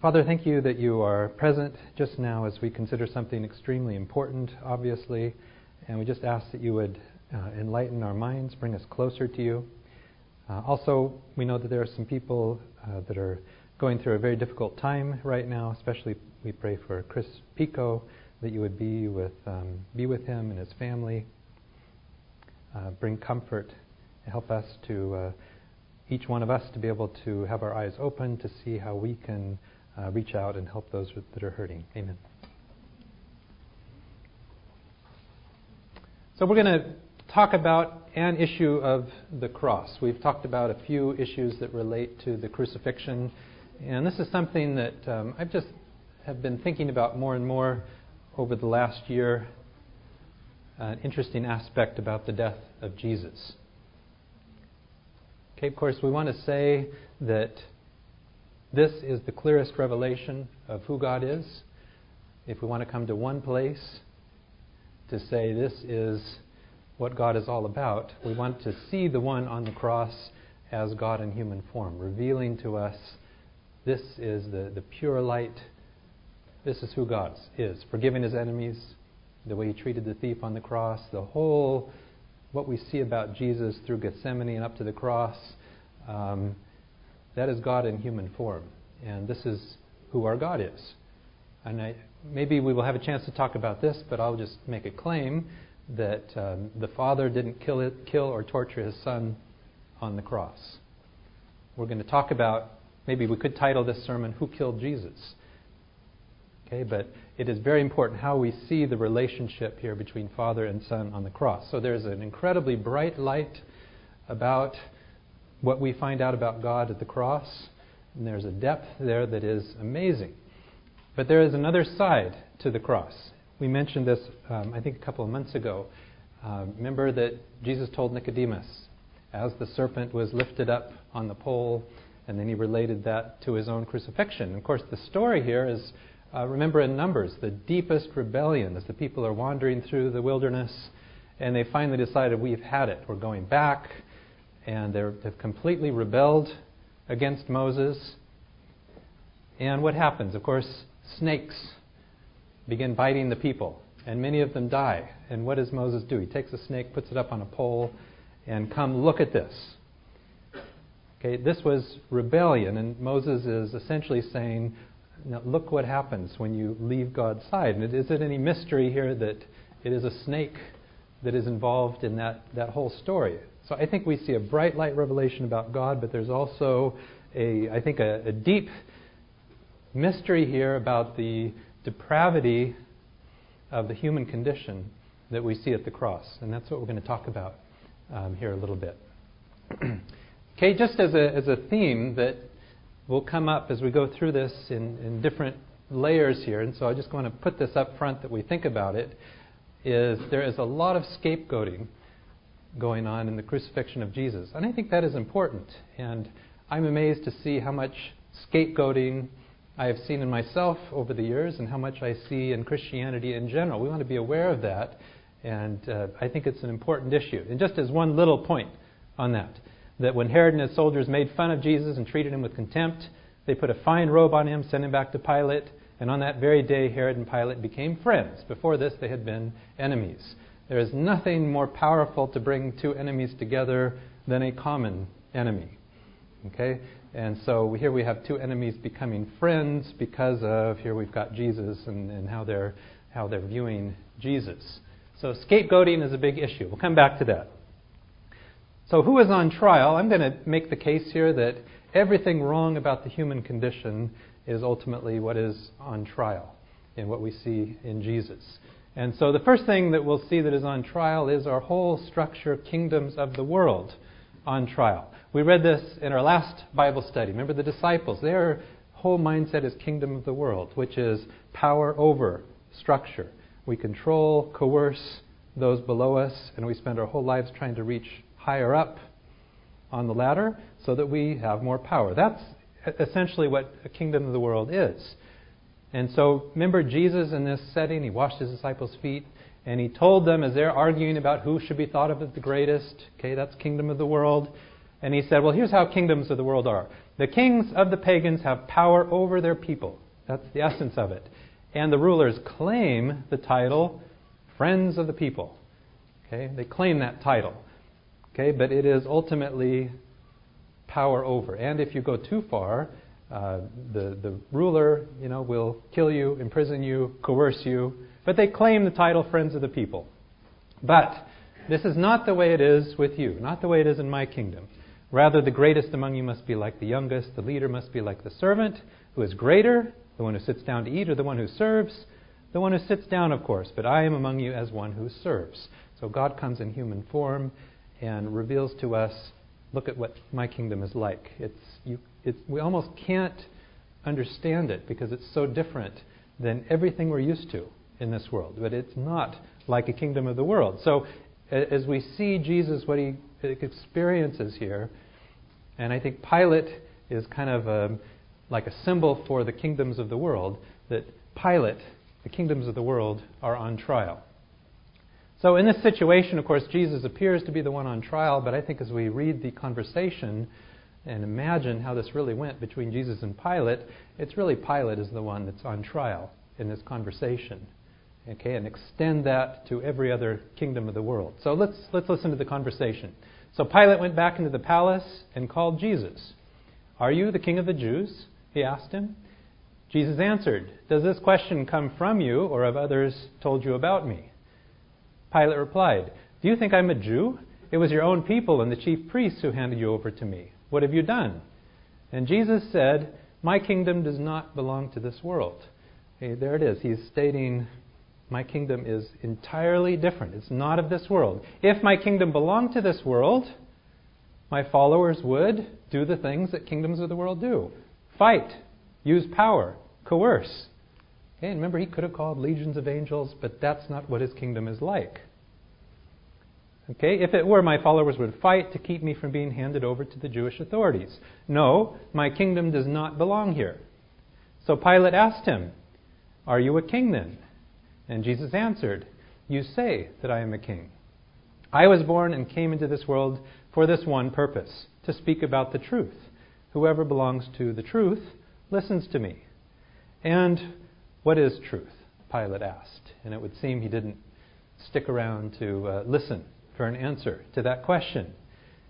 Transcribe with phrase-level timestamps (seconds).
[0.00, 4.48] Father, thank you that you are present just now as we consider something extremely important,
[4.64, 5.34] obviously,
[5.88, 7.00] and we just ask that you would
[7.34, 9.68] uh, enlighten our minds, bring us closer to you.
[10.48, 13.42] Uh, also, we know that there are some people uh, that are
[13.78, 17.26] going through a very difficult time right now, especially we pray for Chris
[17.56, 18.00] Pico,
[18.40, 21.26] that you would be with, um, be with him and his family,
[22.76, 23.72] uh, bring comfort,
[24.30, 25.32] help us to, uh,
[26.08, 28.94] each one of us to be able to have our eyes open to see how
[28.94, 29.58] we can
[29.98, 31.84] uh, reach out and help those that are hurting.
[31.96, 32.16] Amen.
[36.38, 36.94] So we're going to
[37.32, 39.08] talk about an issue of
[39.40, 39.90] the cross.
[40.00, 43.32] We've talked about a few issues that relate to the crucifixion,
[43.84, 45.66] and this is something that um, I've just
[46.24, 47.82] have been thinking about more and more
[48.36, 49.48] over the last year.
[50.78, 53.54] An interesting aspect about the death of Jesus.
[55.56, 56.86] Okay, of course, we want to say
[57.20, 57.52] that
[58.72, 61.62] this is the clearest revelation of who God is.
[62.46, 64.00] If we want to come to one place
[65.08, 66.38] to say this is
[66.98, 70.30] what God is all about, we want to see the one on the cross
[70.70, 72.96] as God in human form, revealing to us
[73.86, 75.58] this is the, the pure light.
[76.64, 78.78] This is who God is, forgiving his enemies,
[79.46, 81.90] the way he treated the thief on the cross, the whole,
[82.52, 85.36] what we see about Jesus through Gethsemane and up to the cross.
[86.06, 86.54] Um,
[87.38, 88.64] that is God in human form.
[89.06, 89.76] And this is
[90.10, 90.94] who our God is.
[91.64, 91.94] And I,
[92.28, 94.90] maybe we will have a chance to talk about this, but I'll just make a
[94.90, 95.48] claim
[95.90, 99.36] that um, the Father didn't kill, it, kill or torture his Son
[100.00, 100.78] on the cross.
[101.76, 102.72] We're going to talk about,
[103.06, 105.34] maybe we could title this sermon, Who Killed Jesus?
[106.66, 110.82] Okay, but it is very important how we see the relationship here between Father and
[110.88, 111.70] Son on the cross.
[111.70, 113.60] So there's an incredibly bright light
[114.28, 114.76] about
[115.60, 117.68] what we find out about God at the cross,
[118.14, 120.34] and there's a depth there that is amazing.
[121.16, 123.14] But there is another side to the cross.
[123.58, 125.86] We mentioned this, um, I think, a couple of months ago.
[126.44, 128.66] Uh, remember that Jesus told Nicodemus,
[129.32, 131.84] as the serpent was lifted up on the pole,
[132.28, 134.54] and then he related that to his own crucifixion.
[134.54, 135.92] Of course, the story here is
[136.34, 140.90] uh, remember in Numbers, the deepest rebellion as the people are wandering through the wilderness,
[141.40, 143.02] and they finally decided, We've had it.
[143.08, 143.88] We're going back
[144.66, 146.48] and they've completely rebelled
[147.08, 148.14] against Moses.
[149.58, 150.34] And what happens?
[150.34, 150.82] Of course,
[151.18, 151.54] snakes
[152.68, 155.10] begin biting the people, and many of them die.
[155.30, 156.18] And what does Moses do?
[156.18, 157.90] He takes a snake, puts it up on a pole,
[158.46, 159.52] and come look at this.
[161.18, 164.76] Okay, this was rebellion, and Moses is essentially saying,
[165.44, 167.74] look what happens when you leave God's side.
[167.74, 169.44] And is it any mystery here that
[169.82, 170.54] it is a snake
[171.22, 173.38] that is involved in that, that whole story?
[173.68, 176.96] So I think we see a bright light revelation about God, but there's also
[177.34, 178.70] a, I think, a, a deep
[179.92, 181.52] mystery here about the
[181.84, 182.74] depravity
[183.70, 184.90] of the human condition
[185.30, 186.24] that we see at the cross.
[186.40, 187.56] And that's what we're going to talk about
[188.10, 188.96] um, here a little bit.
[190.56, 192.36] okay, just as a, as a theme that
[193.06, 195.56] will come up as we go through this in, in different
[195.90, 198.64] layers here, and so I just want to put this up front that we think
[198.64, 199.18] about it,
[199.84, 201.86] is there is a lot of scapegoating
[202.78, 204.50] going on in the crucifixion of Jesus.
[204.54, 205.66] And I think that is important.
[205.96, 206.28] And
[206.70, 207.94] I'm amazed to see how much
[208.52, 209.28] scapegoating
[209.76, 213.34] I have seen in myself over the years and how much I see in Christianity
[213.34, 213.80] in general.
[213.80, 214.98] We want to be aware of that.
[215.44, 217.44] And uh, I think it's an important issue.
[217.48, 218.70] And just as one little point
[219.16, 219.58] on that,
[220.00, 223.04] that when Herod and his soldiers made fun of Jesus and treated him with contempt,
[223.46, 225.64] they put a fine robe on him, sent him back to Pilate,
[226.00, 228.42] and on that very day, Herod and Pilate became friends.
[228.46, 230.34] Before this, they had been enemies.
[230.68, 235.78] There is nothing more powerful to bring two enemies together than a common enemy.
[236.46, 236.80] Okay?
[237.14, 241.78] And so here we have two enemies becoming friends because of here we've got Jesus
[241.86, 242.74] and, and how they're
[243.10, 244.80] how they're viewing Jesus.
[245.20, 246.68] So scapegoating is a big issue.
[246.68, 247.48] We'll come back to that.
[248.90, 249.96] So who is on trial?
[249.96, 251.56] I'm going to make the case here that
[251.94, 254.10] everything wrong about the human condition
[254.46, 256.54] is ultimately what is on trial
[256.96, 258.58] in what we see in Jesus.
[258.96, 261.98] And so the first thing that we'll see that is on trial is our whole
[261.98, 263.94] structure, kingdoms of the world,
[264.46, 265.12] on trial.
[265.32, 267.30] We read this in our last Bible study.
[267.32, 268.20] Remember the disciples?
[268.20, 268.62] Their
[268.92, 271.20] whole mindset is kingdom of the world, which is
[271.52, 272.42] power over
[272.76, 273.30] structure.
[273.66, 275.20] We control, coerce
[275.56, 278.98] those below us, and we spend our whole lives trying to reach higher up
[279.92, 282.14] on the ladder so that we have more power.
[282.14, 282.42] That's
[282.98, 285.14] essentially what a kingdom of the world is.
[285.92, 289.26] And so, remember Jesus in this setting, he washed his disciples' feet,
[289.64, 292.40] and he told them as they're arguing about who should be thought of as the
[292.40, 294.48] greatest, okay, that's kingdom of the world.
[295.00, 297.96] And he said, Well, here's how kingdoms of the world are The kings of the
[297.96, 299.98] pagans have power over their people.
[300.26, 301.26] That's the essence of it.
[301.74, 304.02] And the rulers claim the title
[304.56, 305.56] friends of the people.
[306.26, 306.50] Okay?
[306.54, 307.54] They claim that title.
[308.34, 308.50] Okay?
[308.50, 309.90] But it is ultimately
[310.86, 311.54] power over.
[311.54, 312.88] And if you go too far,
[313.30, 313.60] uh,
[313.92, 317.94] the, the ruler, you know, will kill you, imprison you, coerce you.
[318.24, 320.06] But they claim the title friends of the people.
[320.82, 321.14] But
[321.68, 324.08] this is not the way it is with you, not the way it is in
[324.08, 324.68] my kingdom.
[325.10, 328.24] Rather, the greatest among you must be like the youngest, the leader must be like
[328.24, 328.76] the servant,
[329.14, 332.04] who is greater, the one who sits down to eat, or the one who serves.
[332.52, 335.08] The one who sits down, of course, but I am among you as one who
[335.22, 335.68] serves.
[336.00, 337.52] So God comes in human form
[338.00, 339.12] and reveals to us
[339.72, 341.30] look at what my kingdom is like.
[341.38, 341.58] It's,
[342.48, 343.40] we almost can't
[344.04, 345.94] understand it because it's so different
[346.40, 347.64] than everything we're used to
[348.00, 348.56] in this world.
[348.58, 349.36] But it's not
[349.66, 350.80] like a kingdom of the world.
[350.82, 351.06] So
[351.50, 354.90] as we see Jesus, what he experiences here,
[355.78, 356.68] and I think Pilate
[357.10, 357.98] is kind of a,
[358.50, 361.04] like a symbol for the kingdoms of the world, that
[361.40, 361.78] Pilate,
[362.22, 364.22] the kingdoms of the world, are on trial.
[365.40, 368.54] So, in this situation, of course, Jesus appears to be the one on trial, but
[368.54, 370.48] I think as we read the conversation
[371.06, 373.80] and imagine how this really went between Jesus and Pilate,
[374.18, 377.66] it's really Pilate is the one that's on trial in this conversation.
[378.28, 381.34] Okay, and extend that to every other kingdom of the world.
[381.42, 383.14] So let's, let's listen to the conversation.
[383.56, 386.34] So Pilate went back into the palace and called Jesus.
[387.00, 388.26] Are you the king of the Jews?
[388.52, 389.16] He asked him.
[389.90, 394.30] Jesus answered, Does this question come from you, or have others told you about me?
[395.32, 396.12] Pilate replied,
[396.42, 397.38] Do you think I'm a Jew?
[397.70, 400.52] It was your own people and the chief priests who handed you over to me.
[400.70, 401.40] What have you done?
[402.12, 405.64] And Jesus said, My kingdom does not belong to this world.
[406.16, 406.80] Okay, there it is.
[406.82, 407.66] He's stating
[408.30, 410.34] my kingdom is entirely different.
[410.34, 411.44] It's not of this world.
[411.62, 413.46] If my kingdom belonged to this world,
[414.50, 417.70] my followers would do the things that kingdoms of the world do
[418.18, 418.50] fight,
[419.04, 420.66] use power, coerce.
[421.38, 424.32] Okay, and remember, he could have called legions of angels, but that's not what his
[424.32, 425.20] kingdom is like.
[426.90, 430.04] Okay, if it were, my followers would fight to keep me from being handed over
[430.06, 431.18] to the Jewish authorities.
[431.46, 433.78] No, my kingdom does not belong here.
[434.66, 435.72] So Pilate asked him,
[436.46, 437.36] Are you a king then?
[438.08, 439.06] And Jesus answered,
[439.48, 440.90] You say that I am a king.
[441.70, 443.38] I was born and came into this world
[443.74, 446.14] for this one purpose to speak about the truth.
[446.72, 448.22] Whoever belongs to the truth
[448.70, 449.42] listens to me.
[450.24, 450.74] And
[451.22, 451.92] what is truth?
[452.32, 453.12] Pilate asked.
[453.24, 454.16] And it would seem he didn't
[454.88, 456.44] stick around to uh, listen
[456.78, 458.32] for an answer to that question.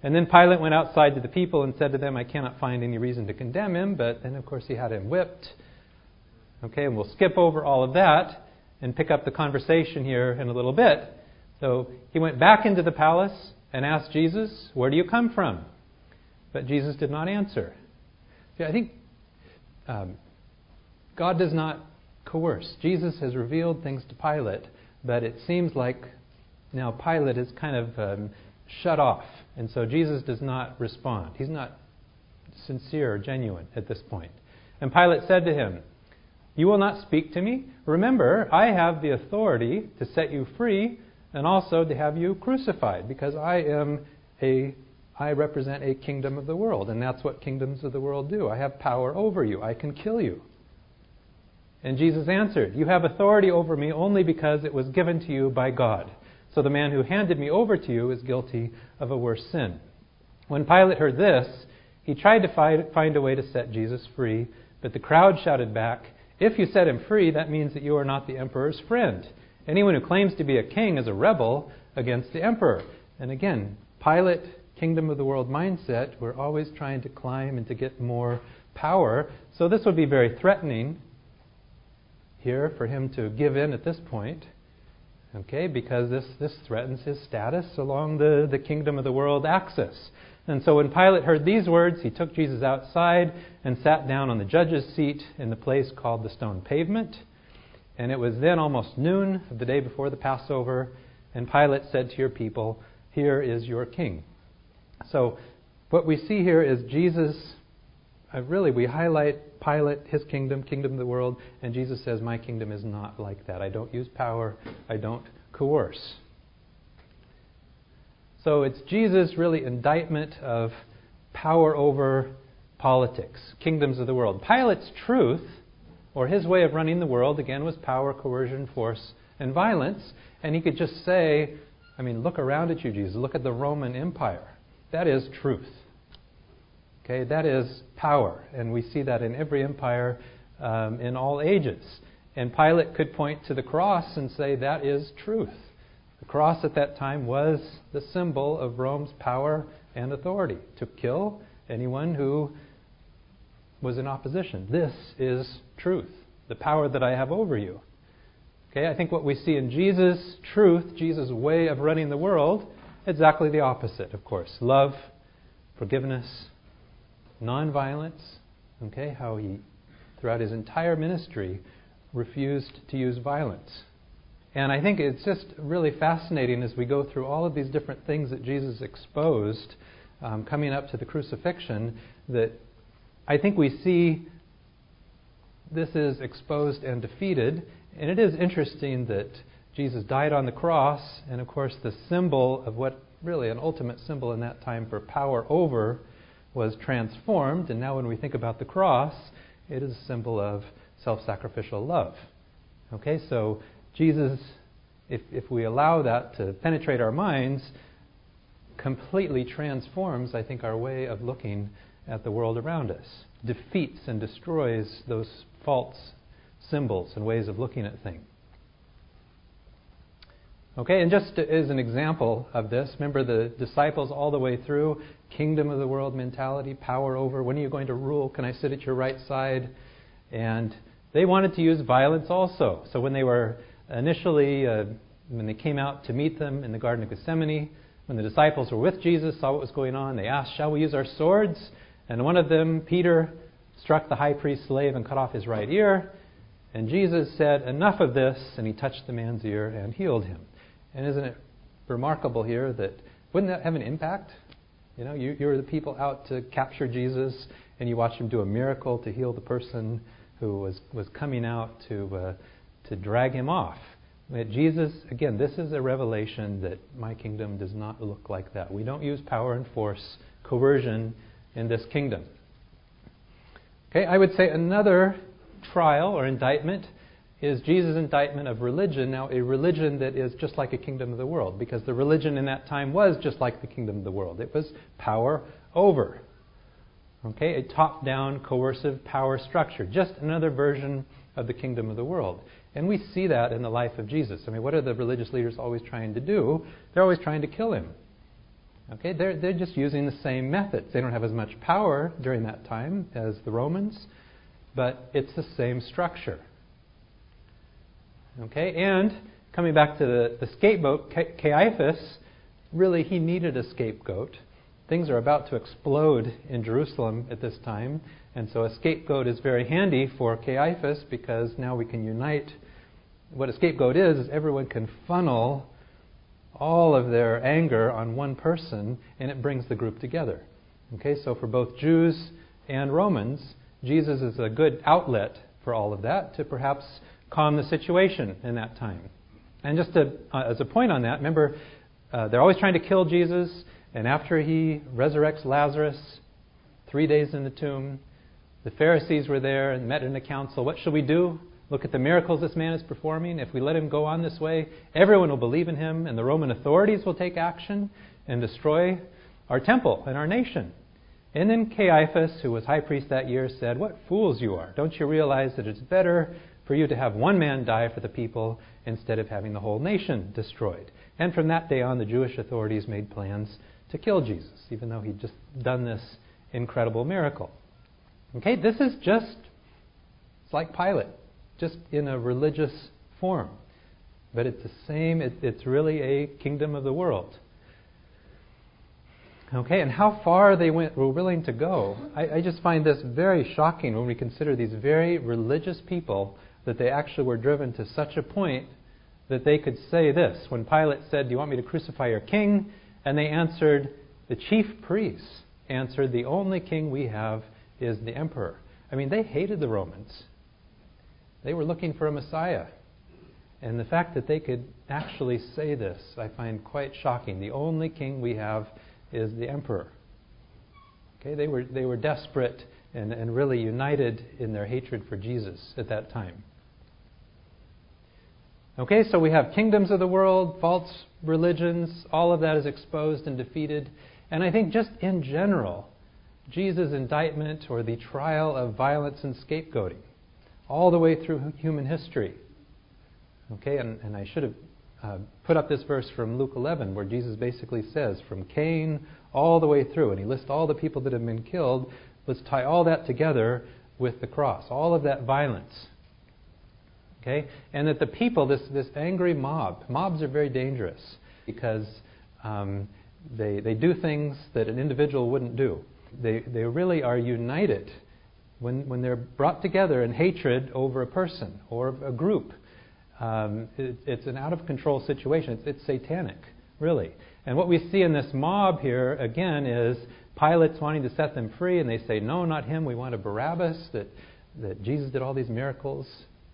[0.04, 2.84] And then Pilate went outside to the people and said to them, I cannot find
[2.84, 5.48] any reason to condemn him, but then, of course, he had him whipped.
[6.62, 8.46] Okay, and we'll skip over all of that
[8.80, 11.00] and pick up the conversation here in a little bit.
[11.58, 15.64] So he went back into the palace and asked Jesus, Where do you come from?
[16.52, 17.74] But Jesus did not answer.
[18.60, 18.92] I think
[19.86, 20.16] um,
[21.16, 21.80] God does not
[22.24, 22.74] coerce.
[22.82, 24.66] Jesus has revealed things to Pilate,
[25.04, 26.04] but it seems like
[26.72, 28.30] now Pilate is kind of um,
[28.82, 29.24] shut off.
[29.56, 31.32] And so Jesus does not respond.
[31.36, 31.78] He's not
[32.66, 34.32] sincere or genuine at this point.
[34.80, 35.80] And Pilate said to him,
[36.58, 37.66] you will not speak to me?
[37.86, 40.98] Remember, I have the authority to set you free
[41.32, 44.00] and also to have you crucified because I am
[44.42, 44.74] a
[45.20, 48.48] I represent a kingdom of the world and that's what kingdoms of the world do.
[48.48, 49.62] I have power over you.
[49.62, 50.42] I can kill you.
[51.84, 55.50] And Jesus answered, You have authority over me only because it was given to you
[55.50, 56.10] by God.
[56.58, 59.78] So the man who handed me over to you is guilty of a worse sin.
[60.48, 61.46] When Pilate heard this,
[62.02, 64.48] he tried to find a way to set Jesus free,
[64.82, 66.02] but the crowd shouted back,
[66.40, 69.24] if you set him free, that means that you are not the emperor's friend.
[69.68, 72.82] Anyone who claims to be a king is a rebel against the emperor.
[73.20, 74.42] And again, Pilate,
[74.74, 78.40] kingdom of the world mindset, we're always trying to climb and to get more
[78.74, 79.30] power.
[79.56, 81.00] So this would be very threatening
[82.38, 84.44] here for him to give in at this point.
[85.36, 90.10] Okay, because this, this threatens his status along the, the kingdom of the world axis.
[90.46, 94.38] And so when Pilate heard these words, he took Jesus outside and sat down on
[94.38, 97.14] the judge's seat in the place called the stone pavement.
[97.98, 100.88] And it was then almost noon of the day before the Passover,
[101.34, 104.24] and Pilate said to your people, Here is your king.
[105.10, 105.38] So
[105.90, 107.54] what we see here is Jesus,
[108.36, 112.70] really, we highlight Pilate, his kingdom, kingdom of the world, and Jesus says, My kingdom
[112.70, 113.62] is not like that.
[113.62, 114.56] I don't use power,
[114.88, 116.14] I don't coerce.
[118.44, 120.72] So it's Jesus' really indictment of
[121.32, 122.30] power over
[122.78, 124.42] politics, kingdoms of the world.
[124.42, 125.46] Pilate's truth,
[126.14, 130.12] or his way of running the world, again, was power, coercion, force, and violence.
[130.42, 131.54] And he could just say,
[131.98, 133.16] I mean, look around at you, Jesus.
[133.16, 134.56] Look at the Roman Empire.
[134.92, 135.68] That is truth.
[137.10, 140.18] Okay, that is power, and we see that in every empire
[140.60, 141.82] um, in all ages.
[142.36, 145.48] And Pilate could point to the cross and say that is truth.
[146.18, 147.60] The cross at that time was
[147.94, 152.50] the symbol of Rome's power and authority to kill anyone who
[153.80, 154.66] was in opposition.
[154.70, 156.12] This is truth,
[156.48, 157.80] the power that I have over you.
[158.70, 162.66] Okay, I think what we see in Jesus' truth, Jesus' way of running the world,
[163.06, 164.58] exactly the opposite, of course.
[164.60, 164.92] Love,
[165.78, 166.48] forgiveness,
[167.42, 168.36] nonviolence.
[168.82, 169.58] Okay, how he,
[170.20, 171.60] throughout his entire ministry,
[172.12, 173.82] refused to use violence.
[174.54, 178.06] And I think it's just really fascinating as we go through all of these different
[178.06, 179.74] things that Jesus exposed
[180.22, 182.52] um, coming up to the crucifixion that
[183.26, 184.26] I think we see
[185.70, 187.62] this is exposed and defeated.
[187.98, 189.28] And it is interesting that
[189.76, 194.00] Jesus died on the cross, and of course, the symbol of what really an ultimate
[194.06, 196.00] symbol in that time for power over
[196.58, 197.70] was transformed.
[197.70, 199.14] And now, when we think about the cross,
[199.70, 200.64] it is a symbol of
[201.02, 202.14] self sacrificial love.
[202.92, 203.62] Okay, so
[203.94, 204.40] Jesus,
[205.08, 207.62] if, if we allow that to penetrate our minds,
[208.76, 211.70] completely transforms, I think, our way of looking
[212.06, 213.06] at the world around us,
[213.44, 216.12] defeats and destroys those false
[216.70, 218.27] symbols and ways of looking at things.
[220.78, 225.02] Okay, and just as an example of this, remember the disciples all the way through
[225.28, 228.28] kingdom of the world mentality, power over, when are you going to rule?
[228.28, 229.70] Can I sit at your right side?
[230.30, 230.72] And
[231.12, 232.84] they wanted to use violence also.
[232.92, 233.56] So when they were
[233.92, 234.84] initially, uh,
[235.28, 237.70] when they came out to meet them in the Garden of Gethsemane,
[238.06, 240.82] when the disciples were with Jesus, saw what was going on, they asked, Shall we
[240.82, 241.58] use our swords?
[242.08, 243.32] And one of them, Peter,
[243.82, 246.12] struck the high priest's slave and cut off his right ear.
[246.72, 248.38] And Jesus said, Enough of this.
[248.56, 250.38] And he touched the man's ear and healed him.
[250.98, 251.36] And isn't it
[251.86, 252.92] remarkable here that,
[253.32, 254.32] wouldn't that have an impact?
[254.96, 257.46] You know, you, you're the people out to capture Jesus,
[257.78, 260.00] and you watch him do a miracle to heal the person
[260.40, 262.32] who was, was coming out to, uh,
[262.88, 263.78] to drag him off.
[264.30, 268.68] That Jesus, again, this is a revelation that my kingdom does not look like that.
[268.68, 271.14] We don't use power and force, coercion
[271.54, 272.24] in this kingdom.
[273.90, 275.14] Okay, I would say another
[275.72, 276.86] trial or indictment
[277.40, 281.18] is Jesus' indictment of religion, now a religion that is just like a kingdom of
[281.18, 284.10] the world, because the religion in that time was just like the kingdom of the
[284.10, 284.40] world.
[284.40, 285.42] It was power
[285.74, 286.20] over.
[287.24, 291.04] Okay, a top down coercive power structure, just another version
[291.36, 292.40] of the kingdom of the world.
[292.74, 294.42] And we see that in the life of Jesus.
[294.46, 296.64] I mean, what are the religious leaders always trying to do?
[296.92, 297.88] They're always trying to kill him.
[298.92, 300.92] Okay, they're, they're just using the same methods.
[300.92, 304.06] They don't have as much power during that time as the Romans,
[304.74, 306.40] but it's the same structure.
[308.40, 309.12] Okay, and
[309.52, 312.18] coming back to the, the scapegoat, Caiaphas,
[312.72, 314.36] really he needed a scapegoat.
[314.88, 318.00] Things are about to explode in Jerusalem at this time,
[318.36, 322.52] and so a scapegoat is very handy for Caiaphas because now we can unite.
[323.30, 325.66] What a scapegoat is, is everyone can funnel
[326.54, 330.42] all of their anger on one person, and it brings the group together.
[330.94, 332.30] Okay, so for both Jews
[332.68, 336.84] and Romans, Jesus is a good outlet for all of that to perhaps
[337.30, 339.00] calm the situation in that time.
[339.64, 341.56] And just to, uh, as a point on that, remember,
[342.12, 346.20] uh, they're always trying to kill Jesus, and after he resurrects Lazarus,
[346.88, 347.98] three days in the tomb,
[348.64, 350.64] the Pharisees were there and met in a council.
[350.64, 351.38] What shall we do?
[351.70, 353.38] Look at the miracles this man is performing.
[353.38, 356.24] If we let him go on this way, everyone will believe in him, and the
[356.24, 357.90] Roman authorities will take action
[358.26, 358.98] and destroy
[359.50, 360.72] our temple and our nation.
[361.34, 364.72] And then Caiaphas, who was high priest that year, said, What fools you are!
[364.76, 366.34] Don't you realize that it's better
[366.68, 369.78] for you to have one man die for the people instead of having the whole
[369.78, 370.92] nation destroyed.
[371.18, 373.56] And from that day on, the Jewish authorities made plans
[373.90, 375.32] to kill Jesus, even though he'd just
[375.62, 376.16] done this
[376.52, 377.50] incredible miracle.
[378.36, 379.36] Okay, this is just,
[380.44, 381.06] it's like Pilate,
[381.58, 383.48] just in a religious form.
[384.34, 387.38] But it's the same, it, it's really a kingdom of the world.
[389.54, 391.96] Okay, and how far they went were willing to go.
[392.14, 396.36] I, I just find this very shocking when we consider these very religious people
[396.68, 398.68] that they actually were driven to such a point
[399.30, 400.36] that they could say this.
[400.50, 402.70] When Pilate said, Do you want me to crucify your king?
[403.06, 403.88] And they answered,
[404.28, 407.42] The chief priests answered, The only king we have
[407.80, 408.58] is the emperor.
[408.92, 410.24] I mean, they hated the Romans.
[411.42, 412.66] They were looking for a Messiah.
[413.62, 417.40] And the fact that they could actually say this, I find quite shocking.
[417.40, 418.66] The only king we have
[419.10, 419.86] is the emperor.
[421.22, 425.72] Okay, they were, they were desperate and, and really united in their hatred for Jesus
[425.78, 426.44] at that time.
[428.78, 430.88] Okay, so we have kingdoms of the world, false
[431.24, 433.90] religions, all of that is exposed and defeated.
[434.30, 435.88] And I think just in general,
[436.48, 439.98] Jesus' indictment or the trial of violence and scapegoating,
[440.68, 442.34] all the way through human history.
[443.54, 444.54] Okay, and, and I should have
[445.02, 449.58] uh, put up this verse from Luke 11, where Jesus basically says, from Cain all
[449.58, 451.92] the way through, and he lists all the people that have been killed.
[452.28, 453.64] Let's tie all that together
[453.98, 455.88] with the cross, all of that violence.
[457.20, 461.86] Okay, and that the people, this this angry mob, mobs are very dangerous because
[462.44, 462.88] um,
[463.36, 465.84] they they do things that an individual wouldn't do.
[466.22, 467.90] They they really are united
[468.60, 472.52] when when they're brought together in hatred over a person or a group
[473.20, 475.54] um, it, it's an out of control situation.
[475.54, 476.38] It's, it's satanic,
[476.78, 477.10] really.
[477.46, 479.96] And what we see in this mob here, again, is
[480.36, 482.84] Pilate's wanting to set them free, and they say, No, not him.
[482.84, 484.06] We want a Barabbas, that,
[484.60, 486.06] that Jesus did all these miracles.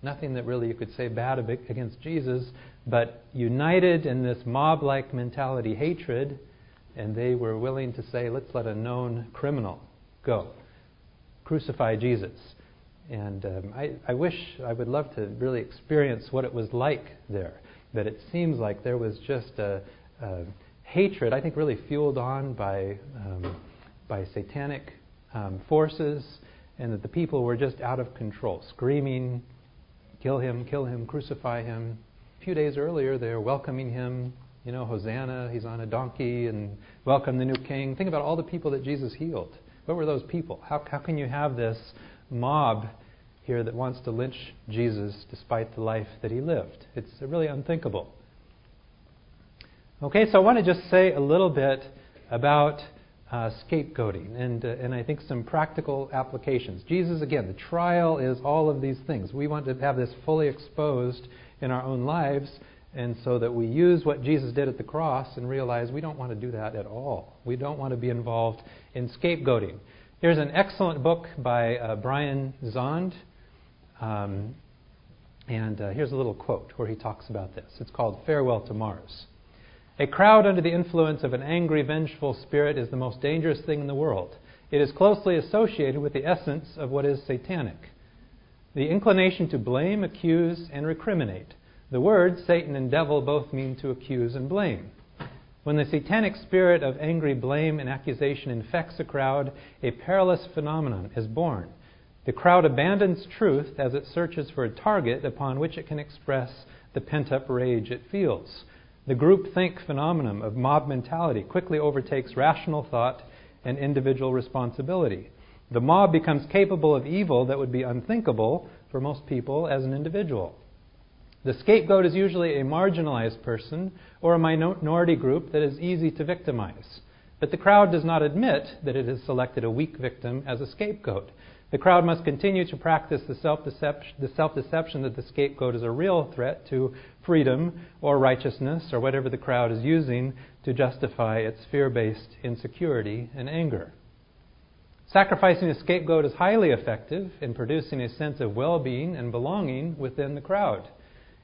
[0.04, 2.44] Nothing that really you could say bad against Jesus,
[2.86, 6.38] but united in this mob like mentality hatred,
[6.94, 9.80] and they were willing to say, Let's let a known criminal
[10.22, 10.48] go.
[11.44, 12.38] Crucify Jesus.
[13.10, 17.06] And um, I, I wish I would love to really experience what it was like
[17.30, 17.54] there.
[17.94, 19.80] But it seems like there was just a,
[20.20, 20.42] a
[20.82, 23.56] hatred, I think, really fueled on by, um,
[24.06, 24.92] by satanic
[25.32, 26.22] um, forces,
[26.78, 29.42] and that the people were just out of control, screaming,
[30.24, 31.98] kill him, kill him, crucify him.
[32.40, 34.32] A few days earlier, they're welcoming him,
[34.64, 37.94] you know, Hosanna, he's on a donkey, and welcome the new king.
[37.94, 39.52] Think about all the people that Jesus healed.
[39.84, 40.60] What were those people?
[40.64, 41.78] How, how can you have this
[42.30, 42.86] mob
[43.44, 46.86] here that wants to lynch Jesus despite the life that he lived.
[46.96, 48.08] It's really unthinkable.
[50.02, 51.84] Okay, so I want to just say a little bit
[52.30, 52.80] about
[53.34, 56.78] uh, scapegoating and, uh, and I think some practical applications.
[56.84, 59.32] Jesus, again, the trial is all of these things.
[59.32, 61.24] We want to have this fully exposed
[61.60, 62.50] in our own lives,
[62.94, 66.18] and so that we use what Jesus did at the cross and realize we don't
[66.22, 67.20] want to do that at all.
[67.44, 68.60] We don't want to be involved
[68.94, 69.76] in scapegoating.
[70.22, 73.12] There's an excellent book by uh, Brian Zahnd,
[74.00, 74.54] Um,
[75.48, 77.70] and uh, here's a little quote where he talks about this.
[77.80, 79.26] It's called Farewell to Mars.
[79.98, 83.80] A crowd under the influence of an angry, vengeful spirit is the most dangerous thing
[83.80, 84.36] in the world.
[84.70, 87.90] It is closely associated with the essence of what is satanic
[88.74, 91.54] the inclination to blame, accuse, and recriminate.
[91.90, 94.90] The words Satan and devil both mean to accuse and blame.
[95.62, 99.52] When the satanic spirit of angry blame and accusation infects a crowd,
[99.82, 101.68] a perilous phenomenon is born.
[102.26, 106.64] The crowd abandons truth as it searches for a target upon which it can express
[106.94, 108.64] the pent up rage it feels.
[109.06, 113.22] The groupthink phenomenon of mob mentality quickly overtakes rational thought
[113.62, 115.28] and individual responsibility.
[115.70, 119.92] The mob becomes capable of evil that would be unthinkable for most people as an
[119.92, 120.54] individual.
[121.44, 126.24] The scapegoat is usually a marginalized person or a minority group that is easy to
[126.24, 127.00] victimize.
[127.40, 130.66] But the crowd does not admit that it has selected a weak victim as a
[130.66, 131.30] scapegoat.
[131.74, 136.30] The crowd must continue to practice the self deception that the scapegoat is a real
[136.32, 136.94] threat to
[137.26, 143.28] freedom or righteousness or whatever the crowd is using to justify its fear based insecurity
[143.34, 143.92] and anger.
[145.08, 149.98] Sacrificing a scapegoat is highly effective in producing a sense of well being and belonging
[149.98, 150.88] within the crowd.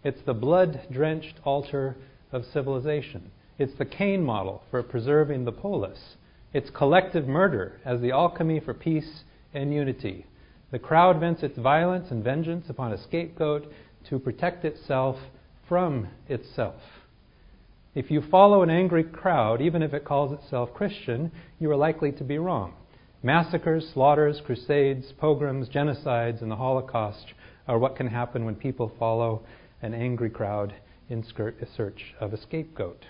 [0.05, 1.97] It's the blood drenched altar
[2.31, 3.33] of civilization.
[3.59, 6.15] It's the Cain model for preserving the polis.
[6.53, 10.27] It's collective murder as the alchemy for peace and unity.
[10.71, 13.71] The crowd vents its violence and vengeance upon a scapegoat
[14.09, 15.17] to protect itself
[15.69, 16.81] from itself.
[17.95, 22.13] If you follow an angry crowd, even if it calls itself Christian, you are likely
[22.13, 22.75] to be wrong.
[23.23, 27.35] Massacres, slaughters, crusades, pogroms, genocides, and the Holocaust
[27.67, 29.43] are what can happen when people follow
[29.83, 30.73] an angry crowd
[31.09, 31.25] in
[31.77, 33.05] search of a scapegoat.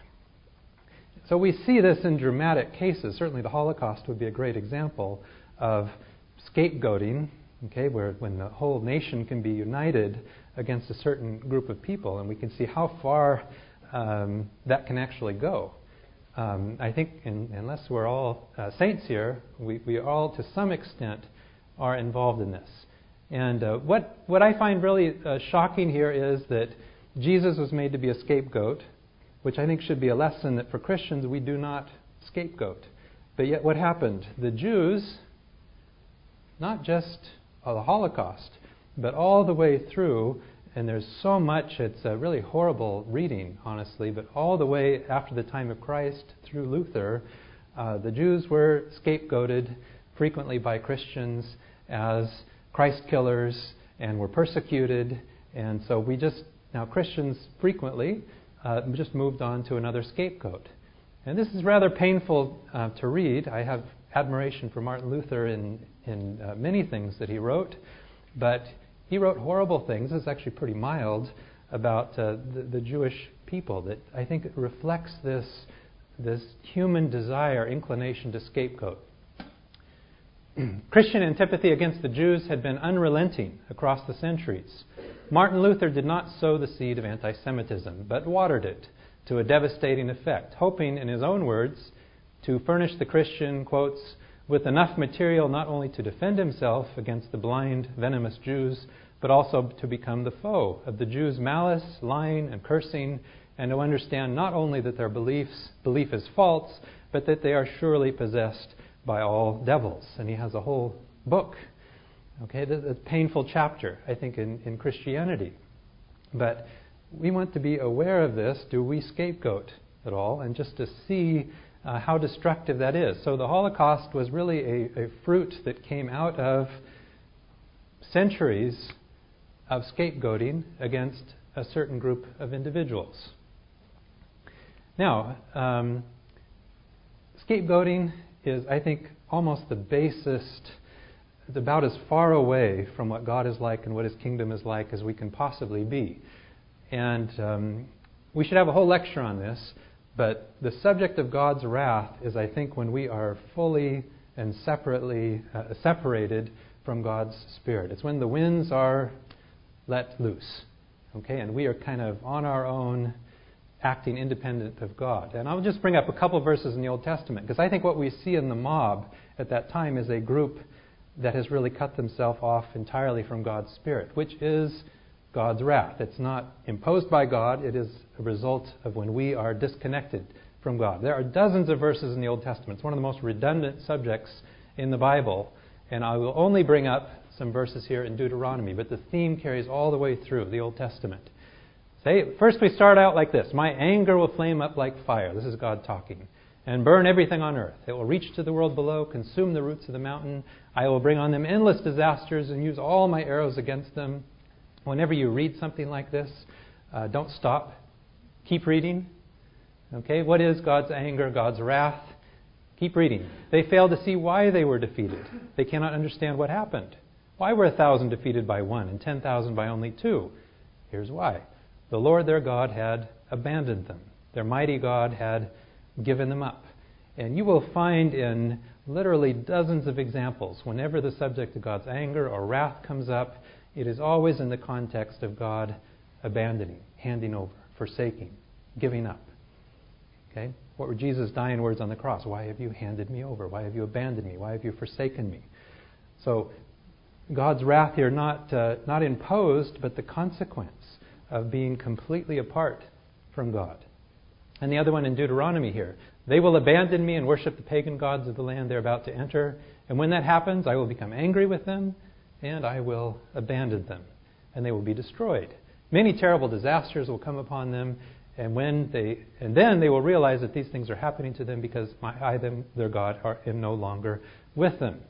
[1.29, 3.17] So we see this in dramatic cases.
[3.17, 5.23] Certainly, the Holocaust would be a great example
[5.59, 5.91] of
[6.49, 7.29] scapegoating,
[7.67, 10.21] okay, where when the whole nation can be united
[10.57, 13.43] against a certain group of people, and we can see how far
[13.93, 15.73] um, that can actually go.
[16.37, 20.71] Um, I think, in, unless we're all uh, saints here, we, we all, to some
[20.71, 21.27] extent,
[21.79, 22.69] are involved in this.
[23.31, 26.71] And uh, what, what I find really uh, shocking here is that
[27.19, 28.83] Jesus was made to be a scapegoat,
[29.43, 31.89] which I think should be a lesson that for Christians we do not
[32.27, 32.87] scapegoat.
[33.37, 34.27] But yet, what happened?
[34.39, 35.19] The Jews,
[36.61, 37.19] not just
[37.65, 38.51] the Holocaust,
[38.97, 40.41] but all the way through,
[40.77, 45.35] and there's so much, it's a really horrible reading, honestly, but all the way after
[45.35, 47.23] the time of Christ through Luther,
[47.77, 49.75] uh, the Jews were scapegoated
[50.17, 51.57] frequently by Christians
[51.89, 52.29] as
[52.73, 55.21] Christ killers and were persecuted.
[55.55, 56.45] And so we just,
[56.75, 58.23] now Christians frequently
[58.65, 60.69] uh, just moved on to another scapegoat.
[61.27, 63.49] And this is rather painful uh, to read.
[63.49, 67.77] I have admiration for Martin Luther in, in uh, many things that he wrote,
[68.37, 68.65] but
[69.09, 70.13] he wrote horrible things.
[70.13, 71.31] It's actually pretty mild
[71.73, 75.47] about uh, the, the, Jewish people that I think reflects this,
[76.19, 78.99] this human desire, inclination to scapegoat.
[80.91, 84.85] Christian antipathy against the Jews had been unrelenting across the centuries.
[85.31, 88.89] Martin Luther did not sow the seed of anti Semitism, but watered it
[89.27, 91.93] to a devastating effect, hoping, in his own words,
[92.45, 94.01] to furnish the Christian, quotes,
[94.51, 98.85] with enough material not only to defend himself against the blind, venomous Jews,
[99.21, 103.21] but also to become the foe of the Jews' malice, lying, and cursing,
[103.59, 106.81] and to understand not only that their beliefs, belief is false,
[107.13, 108.75] but that they are surely possessed
[109.07, 110.05] by all devils.
[110.19, 111.55] And he has a whole book.
[112.43, 115.53] Okay, a painful chapter, I think, in, in Christianity.
[116.35, 116.67] But
[117.13, 118.59] we want to be aware of this.
[118.69, 119.71] Do we scapegoat
[120.05, 120.41] at all?
[120.41, 121.51] And just to see
[121.85, 123.17] uh, how destructive that is.
[123.25, 126.69] So the Holocaust was really a, a fruit that came out of
[128.13, 128.93] centuries
[129.69, 131.23] of scapegoating against
[131.57, 133.31] a certain group of individuals.
[134.99, 136.03] Now, um,
[137.49, 138.13] scapegoating
[138.45, 140.73] is, I think, almost the basest,
[141.49, 144.65] it's about as far away from what God is like and what His kingdom is
[144.65, 146.21] like as we can possibly be.
[146.91, 147.87] And um,
[148.35, 149.73] we should have a whole lecture on this,
[150.17, 154.05] but the subject of God's wrath is, I think, when we are fully
[154.37, 156.51] and separately uh, separated
[156.85, 157.93] from God's Spirit.
[157.93, 159.13] It's when the winds are
[159.87, 160.63] let loose.
[161.17, 163.15] Okay, and we are kind of on our own,
[163.83, 165.35] acting independent of God.
[165.35, 167.83] And I'll just bring up a couple verses in the Old Testament, because I think
[167.83, 170.59] what we see in the mob at that time is a group
[171.17, 174.85] that has really cut themselves off entirely from God's Spirit, which is
[175.33, 176.01] God's wrath.
[176.01, 177.89] It's not imposed by God, it is
[178.19, 180.27] a result of when we are disconnected
[180.63, 181.03] from God.
[181.03, 182.79] There are dozens of verses in the Old Testament.
[182.79, 184.31] It's one of the most redundant subjects
[184.77, 185.53] in the Bible,
[185.91, 189.69] and I will only bring up some verses here in Deuteronomy, but the theme carries
[189.69, 191.31] all the way through the Old Testament.
[192.03, 195.35] Say, first we start out like this My anger will flame up like fire.
[195.35, 196.29] This is God talking.
[196.67, 197.75] And burn everything on earth.
[197.87, 200.45] It will reach to the world below, consume the roots of the mountain.
[200.75, 204.25] I will bring on them endless disasters and use all my arrows against them.
[204.85, 206.31] Whenever you read something like this,
[206.93, 207.75] uh, don't stop.
[208.47, 209.07] Keep reading.
[209.93, 212.01] Okay, what is God's anger, God's wrath?
[212.79, 213.29] Keep reading.
[213.51, 215.25] They fail to see why they were defeated.
[215.57, 216.97] They cannot understand what happened.
[217.37, 220.31] Why were a thousand defeated by one and ten thousand by only two?
[220.91, 221.41] Here's why.
[221.91, 224.01] The Lord their God had abandoned them.
[224.33, 225.51] Their mighty God had
[226.03, 226.65] given them up.
[227.19, 232.29] And you will find in literally dozens of examples, whenever the subject of God's anger
[232.29, 233.43] or wrath comes up,
[233.77, 235.75] it is always in the context of God
[236.23, 238.37] abandoning, handing over, forsaking,
[238.79, 239.23] giving up.
[240.31, 240.53] Okay?
[240.77, 242.25] What were Jesus' dying words on the cross?
[242.25, 243.49] Why have you handed me over?
[243.49, 244.37] Why have you abandoned me?
[244.37, 245.41] Why have you forsaken me?
[246.25, 246.51] So
[247.33, 250.99] God's wrath here not, uh, not imposed, but the consequence
[251.31, 252.83] of being completely apart
[253.35, 253.77] from God.
[254.61, 255.97] And the other one in Deuteronomy here.
[256.27, 259.15] They will abandon me and worship the pagan gods of the land they're about to
[259.15, 259.59] enter.
[259.89, 261.95] And when that happens, I will become angry with them
[262.43, 264.03] and I will abandon them.
[264.55, 265.55] And they will be destroyed.
[265.91, 267.99] Many terrible disasters will come upon them.
[268.39, 271.61] And, when they, and then they will realize that these things are happening to them
[271.61, 274.21] because my, I, them, their God, are, am no longer
[274.55, 275.01] with them.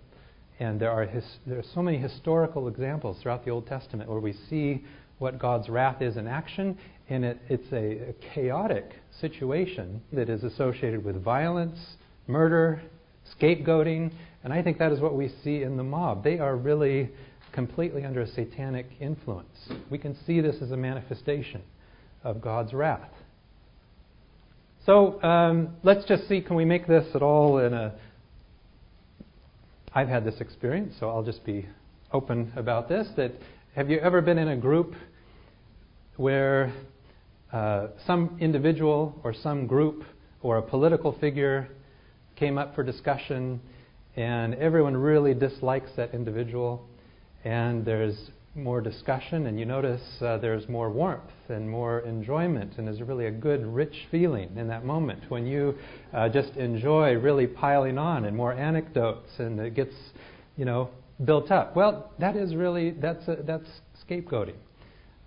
[0.59, 4.21] And there are, his, there are so many historical examples throughout the Old Testament where
[4.21, 4.85] we see
[5.19, 8.91] what God's wrath is in action, and it, it's a, a chaotic
[9.21, 11.79] situation that is associated with violence,
[12.27, 12.83] murder,
[13.39, 14.13] scapegoating,
[14.45, 16.25] and I think that is what we see in the mob.
[16.25, 17.11] They are really
[17.53, 19.69] completely under a satanic influence.
[19.91, 21.63] We can see this as a manifestation
[22.23, 23.11] of God's wrath.
[24.87, 27.95] So um, let's just see can we make this at all in a
[29.93, 31.67] I've had this experience, so I'll just be
[32.13, 33.09] open about this.
[33.17, 33.33] That
[33.75, 34.95] have you ever been in a group
[36.17, 36.73] where
[37.53, 40.05] uh, some individual or some group
[40.43, 41.69] or a political figure
[42.41, 43.61] came up for discussion,
[44.17, 46.89] and everyone really dislikes that individual,
[47.45, 52.87] and there's more discussion, and you notice uh, there's more warmth and more enjoyment, and
[52.87, 55.75] there's really a good, rich feeling in that moment when you
[56.15, 59.95] uh, just enjoy really piling on and more anecdotes, and it gets,
[60.57, 60.89] you know,
[61.27, 61.77] built up.
[61.77, 63.69] Well, that is really that's a, that's
[64.09, 64.57] scapegoating.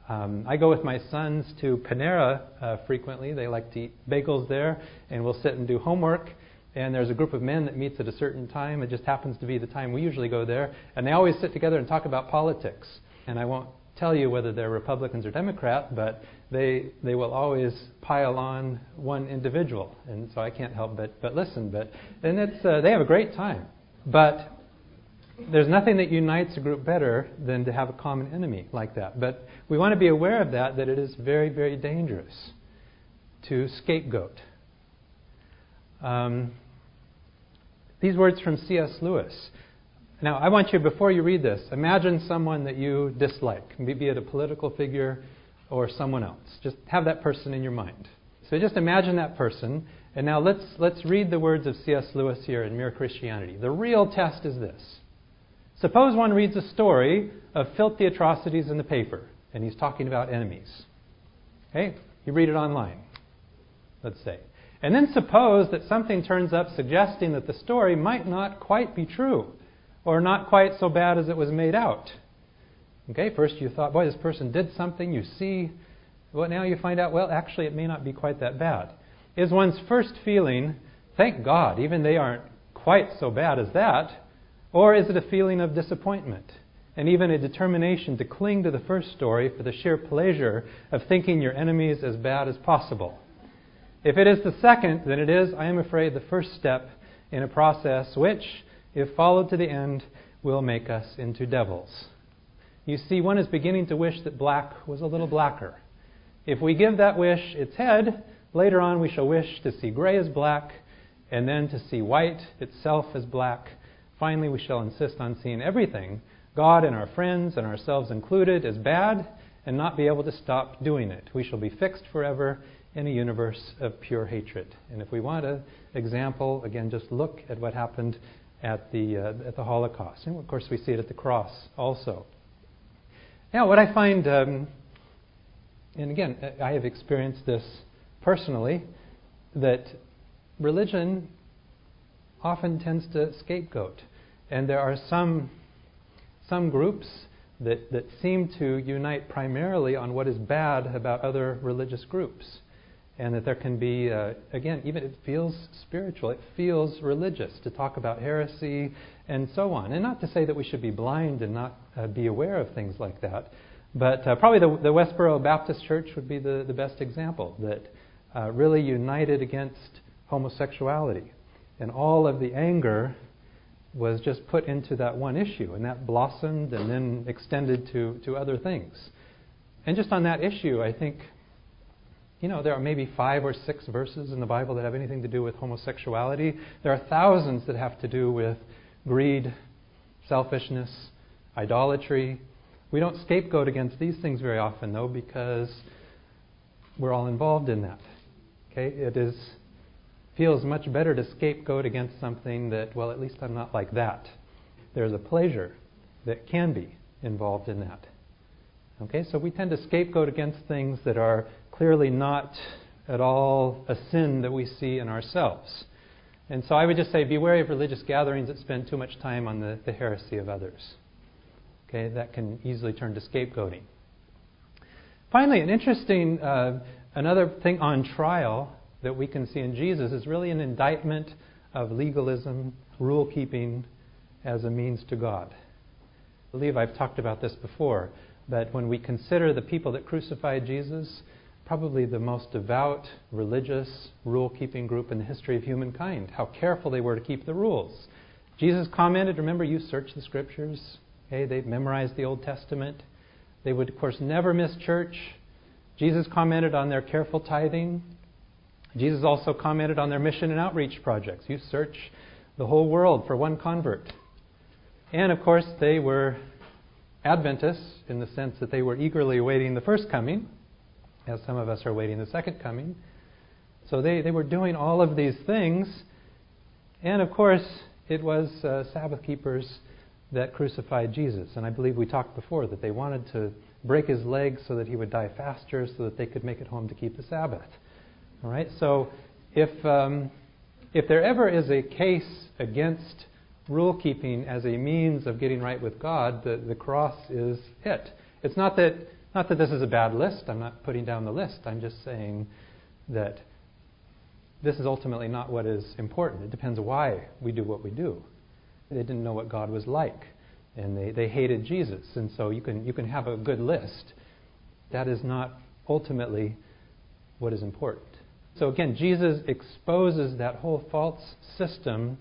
[0.09, 3.33] Um, I go with my sons to Panera uh, frequently.
[3.33, 6.31] They like to eat bagels there, and we'll sit and do homework.
[6.75, 8.81] And there's a group of men that meets at a certain time.
[8.81, 10.73] It just happens to be the time we usually go there.
[10.95, 12.87] And they always sit together and talk about politics
[13.27, 17.73] and I won't tell you whether they're Republicans or Democrat, but they they will always
[18.01, 21.69] pile on one individual, and so I can't help but but listen.
[21.69, 21.91] But
[22.23, 23.67] and it's uh, they have a great time,
[24.05, 24.49] but
[25.51, 29.19] there's nothing that unites a group better than to have a common enemy like that.
[29.19, 32.51] But we want to be aware of that, that it is very, very dangerous
[33.49, 34.39] to scapegoat.
[36.03, 36.51] Um,
[38.03, 38.91] these words from C.S.
[39.01, 39.33] Lewis.
[40.21, 44.17] Now, I want you, before you read this, imagine someone that you dislike, be it
[44.17, 45.23] a political figure
[45.69, 46.59] or someone else.
[46.61, 48.09] Just have that person in your mind.
[48.49, 49.87] So just imagine that person.
[50.17, 52.05] And now let's, let's read the words of C.S.
[52.13, 53.55] Lewis here in Mere Christianity.
[53.55, 54.81] The real test is this
[55.79, 60.31] Suppose one reads a story of filthy atrocities in the paper, and he's talking about
[60.31, 60.83] enemies.
[61.69, 61.95] Okay?
[62.25, 62.99] You read it online,
[64.03, 64.39] let's say.
[64.83, 69.05] And then suppose that something turns up suggesting that the story might not quite be
[69.05, 69.47] true,
[70.03, 72.11] or not quite so bad as it was made out.
[73.09, 75.71] Okay, first you thought, boy, this person did something, you see.
[76.33, 78.89] Well, now you find out, well, actually, it may not be quite that bad.
[79.37, 80.75] Is one's first feeling,
[81.15, 82.43] thank God, even they aren't
[82.73, 84.11] quite so bad as that,
[84.73, 86.51] or is it a feeling of disappointment
[86.97, 91.01] and even a determination to cling to the first story for the sheer pleasure of
[91.07, 93.17] thinking your enemies as bad as possible?
[94.03, 96.89] If it is the second, then it is, I am afraid, the first step
[97.31, 98.43] in a process which,
[98.93, 100.03] if followed to the end,
[100.41, 102.05] will make us into devils.
[102.85, 105.75] You see, one is beginning to wish that black was a little blacker.
[106.45, 110.17] If we give that wish its head, later on we shall wish to see gray
[110.17, 110.73] as black,
[111.31, 113.69] and then to see white itself as black,
[114.23, 116.21] Finally, we shall insist on seeing everything,
[116.55, 119.27] God and our friends and ourselves included, as bad
[119.65, 121.29] and not be able to stop doing it.
[121.33, 122.59] We shall be fixed forever
[122.95, 124.75] in a universe of pure hatred.
[124.91, 125.63] And if we want an
[125.95, 128.17] example, again, just look at what happened
[128.61, 130.25] at the, uh, at the Holocaust.
[130.25, 132.25] And of course, we see it at the cross also.
[133.53, 134.67] Now, what I find, um,
[135.95, 137.63] and again, I have experienced this
[138.21, 138.83] personally,
[139.55, 139.85] that
[140.59, 141.27] religion
[142.43, 144.01] often tends to scapegoat.
[144.49, 145.49] And there are some,
[146.47, 147.07] some groups
[147.59, 152.59] that, that seem to unite primarily on what is bad about other religious groups.
[153.19, 157.69] And that there can be, uh, again, even it feels spiritual, it feels religious to
[157.69, 158.91] talk about heresy
[159.27, 159.91] and so on.
[159.91, 162.73] And not to say that we should be blind and not uh, be aware of
[162.73, 163.53] things like that,
[163.95, 167.83] but uh, probably the, the, Westboro Baptist Church would be the, the best example that
[168.35, 171.31] uh, really united against homosexuality.
[171.79, 173.15] And all of the anger
[173.93, 178.35] was just put into that one issue, and that blossomed and then extended to, to
[178.35, 179.09] other things.
[179.85, 181.17] And just on that issue, I think,
[182.43, 185.21] you know, there are maybe five or six verses in the Bible that have anything
[185.21, 186.59] to do with homosexuality.
[186.83, 188.57] There are thousands that have to do with
[189.07, 189.53] greed,
[190.27, 190.91] selfishness,
[191.55, 192.41] idolatry.
[192.91, 195.73] We don't scapegoat against these things very often, though, because
[196.99, 198.01] we're all involved in that.
[198.73, 198.87] Okay?
[198.87, 199.35] It is
[200.35, 204.27] feels much better to scapegoat against something that, well, at least I'm not like that.
[204.95, 205.71] There's a pleasure
[206.25, 208.05] that can be involved in that.
[209.01, 211.45] Okay, so we tend to scapegoat against things that are
[211.83, 212.55] clearly not
[213.09, 215.83] at all a sin that we see in ourselves.
[216.49, 219.19] And so I would just say be wary of religious gatherings that spend too much
[219.19, 220.93] time on the, the heresy of others.
[221.89, 223.81] Okay, that can easily turn to scapegoating.
[225.29, 226.81] Finally, an interesting, uh,
[227.15, 231.31] another thing on trial that we can see in Jesus is really an indictment
[231.73, 233.83] of legalism, rule keeping
[234.45, 235.49] as a means to God.
[235.51, 238.09] I believe I've talked about this before,
[238.47, 241.23] but when we consider the people that crucified Jesus,
[241.65, 246.91] probably the most devout, religious, rule keeping group in the history of humankind, how careful
[246.91, 248.07] they were to keep the rules.
[248.57, 250.97] Jesus commented, remember, you search the scriptures.
[251.27, 253.01] Okay, they memorized the Old Testament.
[253.63, 255.17] They would, of course, never miss church.
[255.97, 258.03] Jesus commented on their careful tithing.
[258.97, 261.45] Jesus also commented on their mission and outreach projects.
[261.47, 261.95] You search
[262.57, 264.11] the whole world for one convert.
[265.11, 266.37] And of course, they were
[267.25, 270.47] Adventists in the sense that they were eagerly awaiting the first coming,
[271.27, 272.95] as some of us are awaiting the second coming.
[273.89, 275.87] So they, they were doing all of these things.
[277.01, 277.65] And of course,
[278.09, 279.79] it was uh, Sabbath keepers
[280.31, 281.49] that crucified Jesus.
[281.55, 283.51] And I believe we talked before that they wanted to
[283.83, 286.67] break his legs so that he would die faster so that they could make it
[286.67, 287.61] home to keep the Sabbath.
[288.43, 288.69] All right.
[288.79, 289.09] So
[289.53, 290.31] if um,
[290.93, 293.25] if there ever is a case against
[293.67, 298.11] rule keeping as a means of getting right with God, the, the cross is it.
[298.43, 298.95] It's not that
[299.35, 300.43] not that this is a bad list.
[300.47, 301.59] I'm not putting down the list.
[301.65, 302.47] I'm just saying
[303.09, 303.39] that
[304.63, 306.43] this is ultimately not what is important.
[306.43, 308.23] It depends why we do what we do.
[308.89, 310.27] They didn't know what God was like.
[310.75, 312.05] and they, they hated Jesus.
[312.15, 314.13] And so you can, you can have a good list.
[314.91, 315.53] That is not
[315.87, 316.55] ultimately
[317.39, 318.07] what is important.
[318.57, 321.21] So again, Jesus exposes that whole false
[321.57, 322.17] system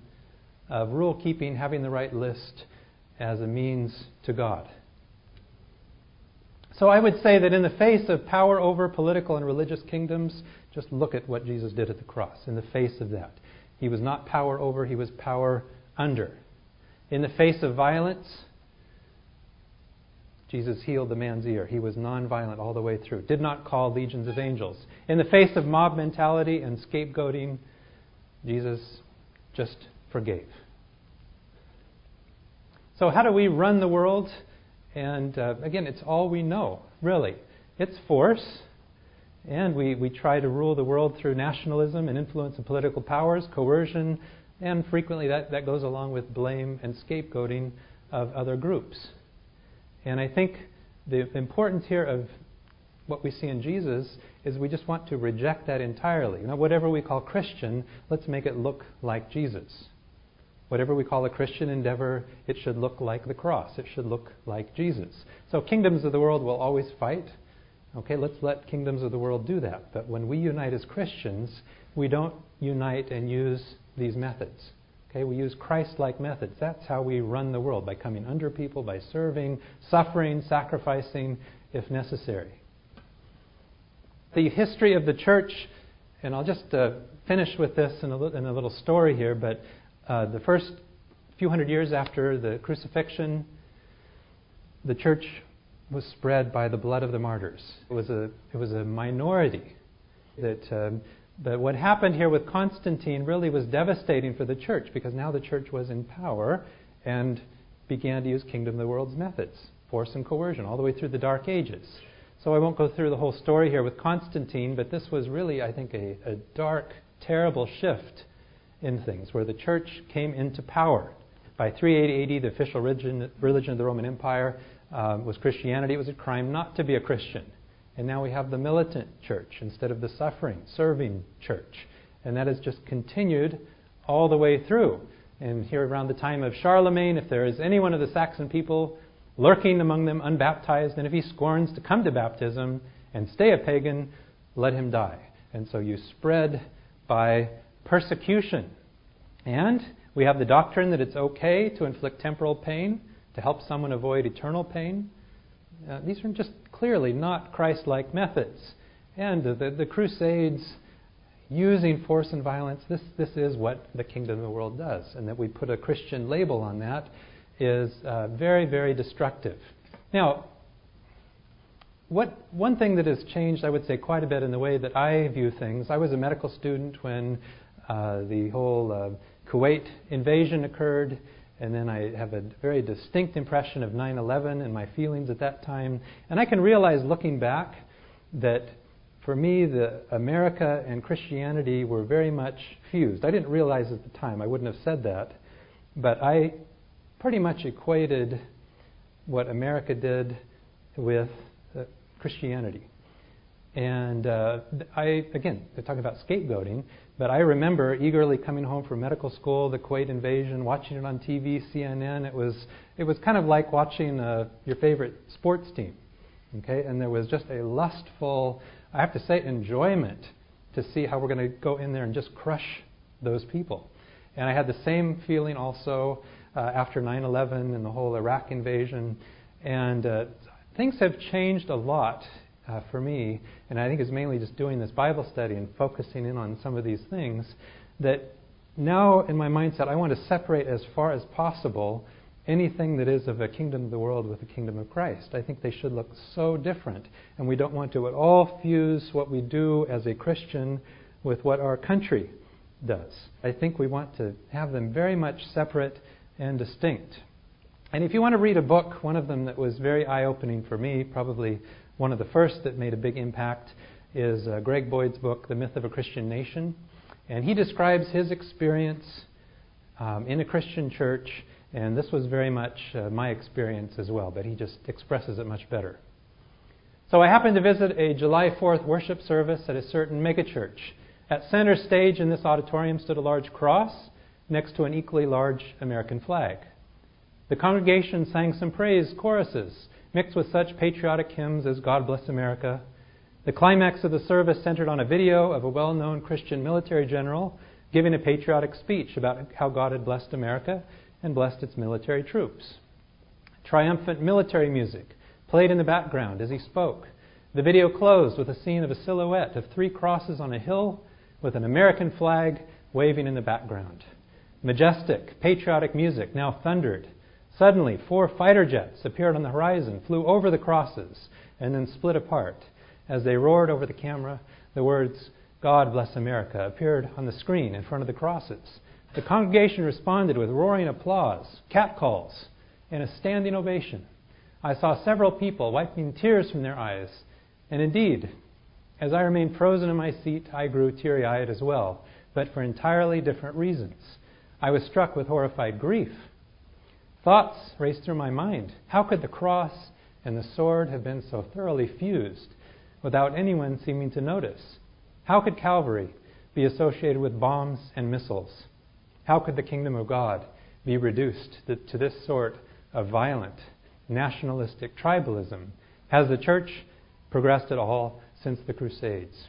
[0.69, 2.65] of rule keeping, having the right list
[3.21, 4.69] as a means to God.
[6.79, 10.43] So I would say that in the face of power over political and religious kingdoms,
[10.75, 12.39] just look at what Jesus did at the cross.
[12.47, 13.33] In the face of that,
[13.79, 15.65] he was not power over, he was power
[15.99, 16.33] under.
[17.11, 18.27] In the face of violence,
[20.49, 21.67] Jesus healed the man's ear.
[21.67, 24.77] He was nonviolent all the way through, did not call legions of angels.
[25.09, 27.59] In the face of mob mentality and scapegoating,
[28.47, 28.81] Jesus
[29.55, 29.77] just
[30.11, 30.47] forgave.
[32.99, 34.31] So, how do we run the world?
[34.95, 37.37] And uh, again, it's all we know, really.
[37.79, 38.59] It's force,
[39.49, 43.47] and we, we try to rule the world through nationalism and influence of political powers,
[43.55, 44.19] coercion,
[44.61, 47.73] and frequently that, that goes along with blame and scapegoating
[48.13, 49.09] of other groups.
[50.05, 50.57] And I think
[51.07, 52.29] the importance here of
[53.07, 56.41] what we see in Jesus is we just want to reject that entirely.
[56.41, 59.85] Know, whatever we call Christian, let's make it look like Jesus.
[60.73, 63.79] Whatever we call a Christian endeavor, it should look like the cross.
[63.79, 65.15] It should look like Jesus.
[65.51, 67.27] So kingdoms of the world will always fight.
[67.95, 69.93] Okay, let's let kingdoms of the world do that.
[69.93, 71.61] But when we unite as Christians,
[71.95, 73.63] we don't unite and use
[73.99, 74.71] these methods.
[75.11, 76.55] Okay, we use Christ-like methods.
[76.59, 81.37] That's how we run the world by coming under people, by serving, suffering, sacrificing,
[81.75, 82.55] if necessary.
[84.35, 85.53] The history of the church,
[86.23, 86.93] and I'll just uh,
[87.29, 89.35] finish with this in a, in a, little story here.
[89.35, 89.61] But
[90.09, 90.73] uh, the first
[91.39, 93.45] few hundred years after the crucifixion,
[94.85, 95.25] the church
[95.91, 97.63] was spread by the blood of the martyrs.
[97.91, 99.77] It was a it was a minority
[100.39, 100.63] that.
[100.71, 101.01] Um,
[101.43, 105.41] but what happened here with Constantine really was devastating for the church because now the
[105.41, 106.65] church was in power
[107.05, 107.41] and
[107.89, 109.57] began to use kingdom of the world's methods,
[109.91, 111.87] force and coercion, all the way through the Dark Ages.
[112.45, 115.63] So I won't go through the whole story here with Constantine, but this was really,
[115.63, 118.25] I think, a, a dark, terrible shift
[118.83, 121.13] in things where the church came into power.
[121.57, 124.59] By 380 AD, the official religion, religion of the Roman Empire
[124.93, 125.95] um, was Christianity.
[125.95, 127.45] It was a crime not to be a Christian.
[127.97, 131.87] And now we have the militant church instead of the suffering, serving church.
[132.25, 133.59] And that has just continued
[134.07, 135.01] all the way through.
[135.41, 138.49] And here around the time of Charlemagne, if there is any one of the Saxon
[138.49, 138.99] people
[139.37, 142.81] lurking among them unbaptized, and if he scorns to come to baptism
[143.15, 144.13] and stay a pagan,
[144.57, 145.19] let him die.
[145.53, 146.63] And so you spread
[147.09, 147.49] by
[147.85, 148.71] persecution.
[149.45, 149.81] And
[150.15, 153.01] we have the doctrine that it's okay to inflict temporal pain
[153.35, 155.11] to help someone avoid eternal pain.
[155.91, 158.61] Uh, these are just clearly not Christ like methods.
[159.17, 160.63] And the, the Crusades,
[161.49, 165.05] using force and violence, this, this is what the kingdom of the world does.
[165.15, 167.09] And that we put a Christian label on that
[167.61, 169.59] is uh, very, very destructive.
[170.15, 170.45] Now,
[172.09, 174.79] what, one thing that has changed, I would say, quite a bit in the way
[174.79, 177.39] that I view things, I was a medical student when
[177.89, 181.19] the whole uh, Kuwait invasion occurred.
[181.61, 185.39] And then I have a very distinct impression of 9 11 and my feelings at
[185.41, 186.01] that time.
[186.29, 187.75] And I can realize looking back
[188.35, 188.69] that
[189.25, 192.59] for me, the America and Christianity were very much
[192.91, 193.25] fused.
[193.25, 195.35] I didn't realize at the time, I wouldn't have said that.
[195.97, 196.55] But I
[197.21, 198.41] pretty much equated
[199.27, 200.37] what America did
[200.97, 201.29] with
[201.79, 201.85] uh,
[202.19, 202.85] Christianity.
[203.75, 204.61] And uh,
[204.97, 206.83] I, again, they're talking about scapegoating,
[207.19, 211.19] but I remember eagerly coming home from medical school, the Kuwait invasion, watching it on
[211.19, 212.27] TV, CNN.
[212.27, 215.95] It was, it was kind of like watching uh, your favorite sports team.
[216.59, 216.85] Okay?
[216.85, 218.63] And there was just a lustful,
[218.95, 220.25] I have to say, enjoyment
[220.75, 222.83] to see how we're going to go in there and just crush
[223.21, 223.91] those people.
[224.37, 226.23] And I had the same feeling also
[226.57, 229.19] uh, after 9 11 and the whole Iraq invasion.
[229.63, 230.25] And uh,
[230.77, 232.25] things have changed a lot
[232.73, 236.27] uh, for me, and I think it's mainly just doing this Bible study and focusing
[236.27, 237.55] in on some of these things,
[238.01, 238.21] that
[238.77, 242.05] now in my mindset I want to separate as far as possible
[242.47, 245.29] anything that is of a kingdom of the world with the kingdom of Christ.
[245.35, 247.07] I think they should look so different,
[247.39, 250.81] and we don't want to at all fuse what we do as a Christian
[251.23, 252.31] with what our country
[252.85, 253.13] does.
[253.45, 256.01] I think we want to have them very much separate
[256.39, 257.15] and distinct.
[257.93, 260.25] And if you want to read a book, one of them that was very eye
[260.25, 261.61] opening for me, probably
[261.99, 263.71] one of the first that made a big impact
[264.15, 266.75] is uh, Greg Boyd's book, The Myth of a Christian Nation.
[267.29, 269.05] And he describes his experience
[270.01, 271.29] um, in a Christian church,
[271.73, 275.47] and this was very much uh, my experience as well, but he just expresses it
[275.47, 275.99] much better.
[277.11, 280.79] So I happened to visit a July 4th worship service at a certain megachurch.
[281.31, 283.93] At center stage in this auditorium stood a large cross
[284.49, 286.59] next to an equally large American flag.
[287.49, 292.81] The congregation sang some praise choruses mixed with such patriotic hymns as God Bless America.
[293.45, 297.07] The climax of the service centered on a video of a well known Christian military
[297.07, 297.59] general
[297.93, 300.83] giving a patriotic speech about how God had blessed America
[301.23, 302.75] and blessed its military troops.
[303.65, 305.17] Triumphant military music
[305.49, 307.07] played in the background as he spoke.
[307.55, 311.03] The video closed with a scene of a silhouette of three crosses on a hill
[311.43, 312.61] with an American flag
[312.93, 314.05] waving in the background.
[314.63, 317.09] Majestic, patriotic music now thundered.
[317.59, 321.29] Suddenly, four fighter jets appeared on the horizon, flew over the crosses,
[321.61, 322.65] and then split apart.
[323.09, 324.41] As they roared over the camera,
[324.75, 325.31] the words,
[325.61, 328.81] God bless America, appeared on the screen in front of the crosses.
[329.15, 332.47] The congregation responded with roaring applause, catcalls,
[332.91, 334.07] and a standing ovation.
[334.63, 337.25] I saw several people wiping tears from their eyes
[337.73, 338.29] and indeed,
[339.01, 342.63] as I remained frozen in my seat, I grew teary eyed as well, but for
[342.63, 344.19] entirely different reasons.
[344.61, 346.13] I was struck with horrified grief.
[347.25, 348.73] Thoughts raced through my mind.
[348.89, 349.73] How could the cross
[350.25, 352.49] and the sword have been so thoroughly fused
[353.03, 354.77] without anyone seeming to notice?
[355.25, 356.15] How could Calvary
[356.55, 358.65] be associated with bombs and missiles?
[359.25, 360.45] How could the kingdom of God
[360.85, 362.57] be reduced to this sort
[362.93, 363.55] of violent,
[364.09, 365.69] nationalistic tribalism?
[366.09, 366.71] Has the church
[367.33, 369.49] progressed at all since the Crusades.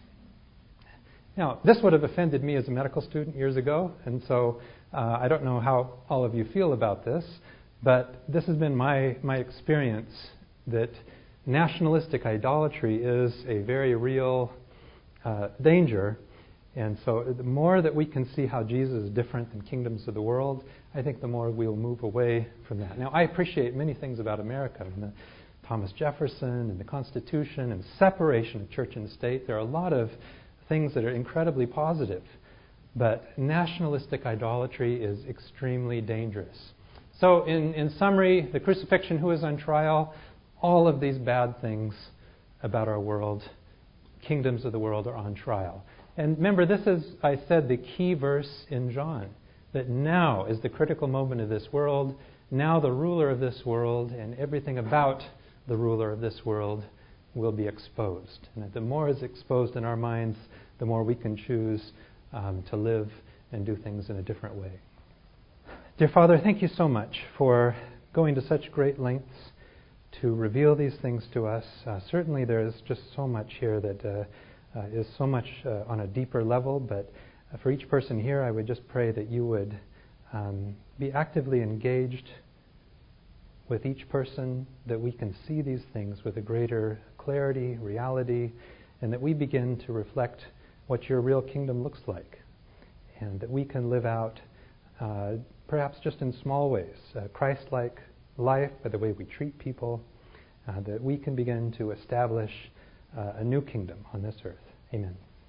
[1.36, 4.62] Now, this would have offended me as a medical student years ago, and so
[4.94, 7.26] uh, I don't know how all of you feel about this,
[7.84, 10.12] but this has been my, my experience
[10.68, 10.92] that
[11.46, 14.52] nationalistic idolatry is a very real
[15.26, 16.18] uh, danger.
[16.76, 20.16] And so, the more that we can see how Jesus is different than kingdoms of
[20.16, 20.64] the world,
[20.96, 22.98] I think the more we'll move away from that.
[22.98, 24.84] Now, I appreciate many things about America.
[24.84, 25.12] And the,
[25.68, 29.48] Thomas Jefferson and the Constitution and separation of church and state.
[29.48, 30.10] There are a lot of
[30.68, 32.24] things that are incredibly positive.
[32.96, 36.74] But nationalistic idolatry is extremely dangerous.
[37.20, 40.14] So, in, in summary, the crucifixion, who is on trial,
[40.62, 41.94] all of these bad things
[42.62, 43.44] about our world,
[44.22, 45.84] kingdoms of the world are on trial.
[46.18, 49.30] And remember, this is, I said, the key verse in John
[49.74, 52.16] that now is the critical moment of this world.
[52.52, 55.24] Now, the ruler of this world and everything about
[55.68, 56.84] the ruler of this world
[57.34, 58.50] will be exposed.
[58.56, 60.38] And the more is exposed in our minds,
[60.78, 61.92] the more we can choose
[62.32, 63.10] um, to live
[63.52, 64.80] and do things in a different way.
[65.96, 67.76] Dear Father, thank you so much for
[68.14, 69.52] going to such great lengths
[70.22, 71.64] to reveal these things to us.
[71.86, 75.84] Uh, certainly, there is just so much here that uh, uh, is so much uh,
[75.88, 77.14] on a deeper level, but
[77.54, 79.78] uh, for each person here, I would just pray that you would
[80.34, 82.28] um, be actively engaged
[83.70, 88.52] with each person, that we can see these things with a greater clarity, reality,
[89.04, 90.42] and that we begin to reflect
[90.88, 92.40] what your real kingdom looks like.
[93.20, 94.40] And that we can live out,
[95.00, 95.34] uh,
[95.68, 96.96] perhaps just in small ways,
[97.34, 98.00] Christ like
[98.38, 100.04] life by the way we treat people,
[100.68, 102.52] uh, that we can begin to establish
[103.18, 104.56] uh, a new kingdom on this earth.
[104.94, 105.16] Amen.